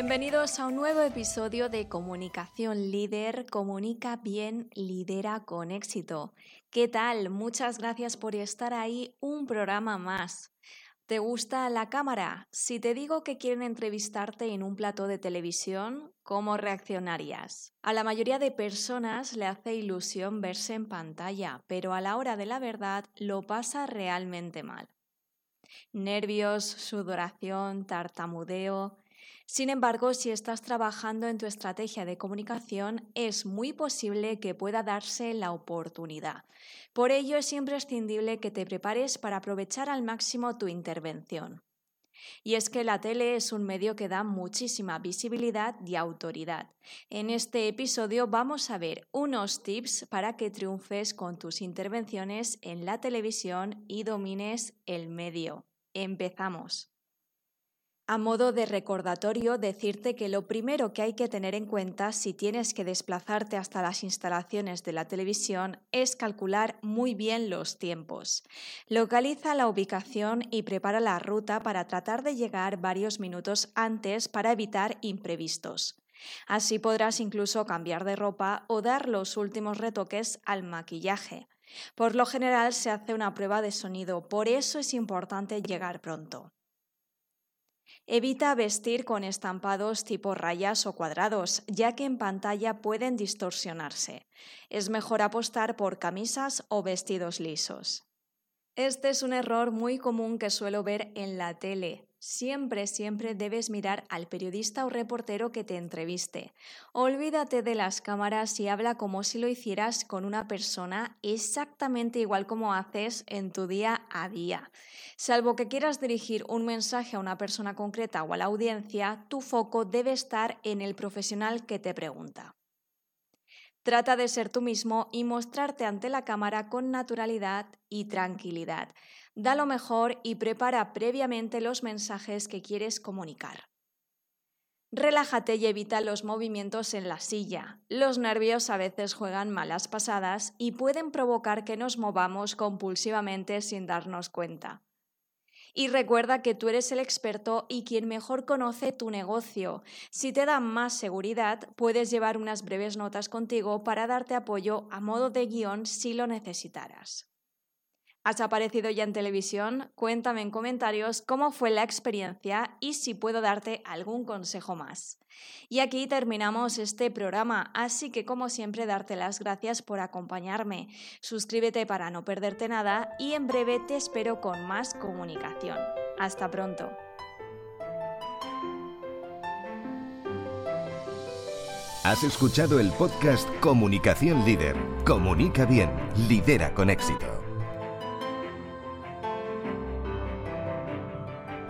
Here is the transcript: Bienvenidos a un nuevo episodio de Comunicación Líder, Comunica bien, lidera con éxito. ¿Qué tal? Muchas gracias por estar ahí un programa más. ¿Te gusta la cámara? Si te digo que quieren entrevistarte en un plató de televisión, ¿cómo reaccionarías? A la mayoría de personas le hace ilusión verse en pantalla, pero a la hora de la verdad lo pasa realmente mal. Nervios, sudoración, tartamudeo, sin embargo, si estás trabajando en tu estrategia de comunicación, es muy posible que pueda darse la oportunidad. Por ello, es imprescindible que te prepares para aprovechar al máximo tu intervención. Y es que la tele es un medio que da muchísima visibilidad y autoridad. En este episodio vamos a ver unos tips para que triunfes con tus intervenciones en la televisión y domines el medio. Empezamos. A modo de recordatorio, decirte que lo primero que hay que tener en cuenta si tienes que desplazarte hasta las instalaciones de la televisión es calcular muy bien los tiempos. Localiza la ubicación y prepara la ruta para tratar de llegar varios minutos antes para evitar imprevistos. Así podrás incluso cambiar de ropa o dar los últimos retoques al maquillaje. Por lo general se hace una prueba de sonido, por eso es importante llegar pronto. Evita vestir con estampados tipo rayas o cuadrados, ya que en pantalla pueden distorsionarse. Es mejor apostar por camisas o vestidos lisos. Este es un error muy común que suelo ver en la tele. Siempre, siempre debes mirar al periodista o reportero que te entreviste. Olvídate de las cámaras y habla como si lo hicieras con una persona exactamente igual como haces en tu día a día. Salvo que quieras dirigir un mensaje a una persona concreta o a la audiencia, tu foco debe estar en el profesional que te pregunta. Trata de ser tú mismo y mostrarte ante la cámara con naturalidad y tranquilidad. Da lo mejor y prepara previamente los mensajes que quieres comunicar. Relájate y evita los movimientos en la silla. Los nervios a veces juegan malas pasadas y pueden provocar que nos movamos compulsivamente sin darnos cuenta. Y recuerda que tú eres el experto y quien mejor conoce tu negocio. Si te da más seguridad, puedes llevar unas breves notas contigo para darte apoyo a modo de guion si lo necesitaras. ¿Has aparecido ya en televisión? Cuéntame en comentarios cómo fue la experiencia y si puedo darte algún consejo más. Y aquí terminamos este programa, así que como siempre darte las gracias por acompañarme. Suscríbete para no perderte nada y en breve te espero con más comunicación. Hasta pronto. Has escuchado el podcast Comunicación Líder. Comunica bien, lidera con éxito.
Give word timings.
Bienvenidos 0.00 0.60
a 0.60 0.68
un 0.68 0.76
nuevo 0.76 1.00
episodio 1.00 1.68
de 1.68 1.88
Comunicación 1.88 2.92
Líder, 2.92 3.46
Comunica 3.46 4.14
bien, 4.14 4.70
lidera 4.76 5.44
con 5.44 5.72
éxito. 5.72 6.34
¿Qué 6.70 6.86
tal? 6.86 7.30
Muchas 7.30 7.78
gracias 7.78 8.16
por 8.16 8.36
estar 8.36 8.72
ahí 8.72 9.16
un 9.18 9.48
programa 9.48 9.98
más. 9.98 10.52
¿Te 11.06 11.18
gusta 11.18 11.68
la 11.68 11.90
cámara? 11.90 12.46
Si 12.52 12.78
te 12.78 12.94
digo 12.94 13.24
que 13.24 13.38
quieren 13.38 13.64
entrevistarte 13.64 14.46
en 14.54 14.62
un 14.62 14.76
plató 14.76 15.08
de 15.08 15.18
televisión, 15.18 16.12
¿cómo 16.22 16.56
reaccionarías? 16.56 17.74
A 17.82 17.92
la 17.92 18.04
mayoría 18.04 18.38
de 18.38 18.52
personas 18.52 19.36
le 19.36 19.46
hace 19.46 19.74
ilusión 19.74 20.40
verse 20.40 20.74
en 20.74 20.86
pantalla, 20.86 21.64
pero 21.66 21.92
a 21.92 22.00
la 22.00 22.16
hora 22.16 22.36
de 22.36 22.46
la 22.46 22.60
verdad 22.60 23.04
lo 23.16 23.42
pasa 23.42 23.84
realmente 23.86 24.62
mal. 24.62 24.86
Nervios, 25.92 26.64
sudoración, 26.64 27.84
tartamudeo, 27.84 28.96
sin 29.50 29.70
embargo, 29.70 30.12
si 30.12 30.30
estás 30.30 30.60
trabajando 30.60 31.26
en 31.26 31.38
tu 31.38 31.46
estrategia 31.46 32.04
de 32.04 32.18
comunicación, 32.18 33.08
es 33.14 33.46
muy 33.46 33.72
posible 33.72 34.40
que 34.40 34.54
pueda 34.54 34.82
darse 34.82 35.32
la 35.32 35.52
oportunidad. 35.52 36.44
Por 36.92 37.12
ello, 37.12 37.38
es 37.38 37.54
imprescindible 37.54 38.40
que 38.40 38.50
te 38.50 38.66
prepares 38.66 39.16
para 39.16 39.38
aprovechar 39.38 39.88
al 39.88 40.02
máximo 40.02 40.58
tu 40.58 40.68
intervención. 40.68 41.62
Y 42.44 42.56
es 42.56 42.68
que 42.68 42.84
la 42.84 43.00
tele 43.00 43.36
es 43.36 43.52
un 43.52 43.62
medio 43.62 43.96
que 43.96 44.08
da 44.08 44.22
muchísima 44.22 44.98
visibilidad 44.98 45.76
y 45.86 45.94
autoridad. 45.96 46.70
En 47.08 47.30
este 47.30 47.68
episodio 47.68 48.26
vamos 48.26 48.68
a 48.68 48.76
ver 48.76 49.08
unos 49.12 49.62
tips 49.62 50.06
para 50.10 50.36
que 50.36 50.50
triunfes 50.50 51.14
con 51.14 51.38
tus 51.38 51.62
intervenciones 51.62 52.58
en 52.60 52.84
la 52.84 53.00
televisión 53.00 53.84
y 53.88 54.02
domines 54.02 54.74
el 54.84 55.08
medio. 55.08 55.64
Empezamos. 55.94 56.90
A 58.10 58.16
modo 58.16 58.52
de 58.52 58.64
recordatorio, 58.64 59.58
decirte 59.58 60.14
que 60.14 60.30
lo 60.30 60.46
primero 60.46 60.94
que 60.94 61.02
hay 61.02 61.12
que 61.12 61.28
tener 61.28 61.54
en 61.54 61.66
cuenta 61.66 62.12
si 62.12 62.32
tienes 62.32 62.72
que 62.72 62.82
desplazarte 62.82 63.58
hasta 63.58 63.82
las 63.82 64.02
instalaciones 64.02 64.82
de 64.82 64.92
la 64.92 65.06
televisión 65.06 65.78
es 65.92 66.16
calcular 66.16 66.78
muy 66.80 67.12
bien 67.12 67.50
los 67.50 67.78
tiempos. 67.78 68.44
Localiza 68.86 69.54
la 69.54 69.68
ubicación 69.68 70.42
y 70.50 70.62
prepara 70.62 71.00
la 71.00 71.18
ruta 71.18 71.62
para 71.62 71.86
tratar 71.86 72.22
de 72.22 72.34
llegar 72.34 72.80
varios 72.80 73.20
minutos 73.20 73.68
antes 73.74 74.26
para 74.28 74.52
evitar 74.52 74.96
imprevistos. 75.02 76.00
Así 76.46 76.78
podrás 76.78 77.20
incluso 77.20 77.66
cambiar 77.66 78.04
de 78.04 78.16
ropa 78.16 78.64
o 78.68 78.80
dar 78.80 79.06
los 79.06 79.36
últimos 79.36 79.76
retoques 79.76 80.40
al 80.46 80.62
maquillaje. 80.62 81.46
Por 81.94 82.14
lo 82.14 82.24
general 82.24 82.72
se 82.72 82.88
hace 82.88 83.12
una 83.12 83.34
prueba 83.34 83.60
de 83.60 83.70
sonido, 83.70 84.30
por 84.30 84.48
eso 84.48 84.78
es 84.78 84.94
importante 84.94 85.60
llegar 85.60 86.00
pronto. 86.00 86.54
Evita 88.06 88.54
vestir 88.54 89.04
con 89.04 89.24
estampados 89.24 90.04
tipo 90.04 90.34
rayas 90.34 90.86
o 90.86 90.94
cuadrados, 90.94 91.62
ya 91.66 91.94
que 91.94 92.04
en 92.04 92.18
pantalla 92.18 92.80
pueden 92.80 93.16
distorsionarse. 93.16 94.26
Es 94.70 94.88
mejor 94.88 95.22
apostar 95.22 95.76
por 95.76 95.98
camisas 95.98 96.64
o 96.68 96.82
vestidos 96.82 97.40
lisos. 97.40 98.04
Este 98.76 99.10
es 99.10 99.22
un 99.22 99.32
error 99.32 99.70
muy 99.70 99.98
común 99.98 100.38
que 100.38 100.50
suelo 100.50 100.82
ver 100.82 101.12
en 101.14 101.36
la 101.36 101.58
tele. 101.58 102.07
Siempre, 102.20 102.88
siempre 102.88 103.36
debes 103.36 103.70
mirar 103.70 104.02
al 104.08 104.26
periodista 104.26 104.84
o 104.84 104.90
reportero 104.90 105.52
que 105.52 105.62
te 105.62 105.76
entreviste. 105.76 106.52
Olvídate 106.92 107.62
de 107.62 107.76
las 107.76 108.00
cámaras 108.00 108.58
y 108.58 108.66
habla 108.66 108.96
como 108.96 109.22
si 109.22 109.38
lo 109.38 109.46
hicieras 109.46 110.04
con 110.04 110.24
una 110.24 110.48
persona 110.48 111.16
exactamente 111.22 112.18
igual 112.18 112.46
como 112.48 112.74
haces 112.74 113.22
en 113.28 113.52
tu 113.52 113.68
día 113.68 114.02
a 114.10 114.28
día. 114.28 114.72
Salvo 115.16 115.54
que 115.54 115.68
quieras 115.68 116.00
dirigir 116.00 116.44
un 116.48 116.64
mensaje 116.64 117.14
a 117.14 117.20
una 117.20 117.38
persona 117.38 117.76
concreta 117.76 118.24
o 118.24 118.34
a 118.34 118.36
la 118.36 118.46
audiencia, 118.46 119.24
tu 119.28 119.40
foco 119.40 119.84
debe 119.84 120.10
estar 120.10 120.58
en 120.64 120.82
el 120.82 120.96
profesional 120.96 121.66
que 121.66 121.78
te 121.78 121.94
pregunta. 121.94 122.56
Trata 123.84 124.16
de 124.16 124.28
ser 124.28 124.50
tú 124.50 124.60
mismo 124.60 125.08
y 125.12 125.24
mostrarte 125.24 125.86
ante 125.86 126.10
la 126.10 126.24
cámara 126.24 126.68
con 126.68 126.90
naturalidad 126.90 127.66
y 127.88 128.04
tranquilidad. 128.06 128.92
Da 129.38 129.54
lo 129.54 129.66
mejor 129.66 130.18
y 130.24 130.34
prepara 130.34 130.92
previamente 130.92 131.60
los 131.60 131.84
mensajes 131.84 132.48
que 132.48 132.60
quieres 132.60 132.98
comunicar. 132.98 133.68
Relájate 134.90 135.54
y 135.54 135.66
evita 135.66 136.00
los 136.00 136.24
movimientos 136.24 136.92
en 136.92 137.08
la 137.08 137.20
silla. 137.20 137.78
Los 137.88 138.18
nervios 138.18 138.68
a 138.68 138.76
veces 138.78 139.14
juegan 139.14 139.50
malas 139.50 139.86
pasadas 139.86 140.54
y 140.58 140.72
pueden 140.72 141.12
provocar 141.12 141.64
que 141.64 141.76
nos 141.76 141.98
movamos 141.98 142.56
compulsivamente 142.56 143.60
sin 143.60 143.86
darnos 143.86 144.28
cuenta. 144.28 144.82
Y 145.72 145.86
recuerda 145.86 146.42
que 146.42 146.56
tú 146.56 146.68
eres 146.68 146.90
el 146.90 146.98
experto 146.98 147.66
y 147.68 147.84
quien 147.84 148.08
mejor 148.08 148.44
conoce 148.44 148.90
tu 148.90 149.08
negocio. 149.08 149.84
Si 150.10 150.32
te 150.32 150.46
da 150.46 150.58
más 150.58 150.94
seguridad, 150.94 151.60
puedes 151.76 152.10
llevar 152.10 152.38
unas 152.38 152.64
breves 152.64 152.96
notas 152.96 153.28
contigo 153.28 153.84
para 153.84 154.08
darte 154.08 154.34
apoyo 154.34 154.88
a 154.90 154.98
modo 154.98 155.30
de 155.30 155.46
guion 155.46 155.86
si 155.86 156.12
lo 156.12 156.26
necesitaras. 156.26 157.28
¿Has 158.28 158.42
aparecido 158.42 158.90
ya 158.90 159.04
en 159.04 159.14
televisión? 159.14 159.90
Cuéntame 159.94 160.42
en 160.42 160.50
comentarios 160.50 161.22
cómo 161.22 161.50
fue 161.50 161.70
la 161.70 161.82
experiencia 161.82 162.76
y 162.78 162.92
si 162.92 163.14
puedo 163.14 163.40
darte 163.40 163.80
algún 163.86 164.26
consejo 164.26 164.76
más. 164.76 165.18
Y 165.70 165.78
aquí 165.78 166.06
terminamos 166.06 166.76
este 166.76 167.10
programa, 167.10 167.70
así 167.72 168.10
que 168.10 168.26
como 168.26 168.50
siempre 168.50 168.84
darte 168.84 169.16
las 169.16 169.38
gracias 169.38 169.80
por 169.80 169.98
acompañarme. 170.00 170.88
Suscríbete 171.22 171.86
para 171.86 172.10
no 172.10 172.26
perderte 172.26 172.68
nada 172.68 173.16
y 173.18 173.32
en 173.32 173.46
breve 173.46 173.80
te 173.88 173.96
espero 173.96 174.42
con 174.42 174.62
más 174.66 174.92
comunicación. 174.92 175.78
Hasta 176.18 176.50
pronto. 176.50 176.90
Has 182.04 182.22
escuchado 182.24 182.78
el 182.78 182.92
podcast 182.92 183.48
Comunicación 183.60 184.44
Líder. 184.44 184.76
Comunica 185.06 185.64
bien, 185.64 185.90
lidera 186.28 186.74
con 186.74 186.90
éxito. 186.90 187.37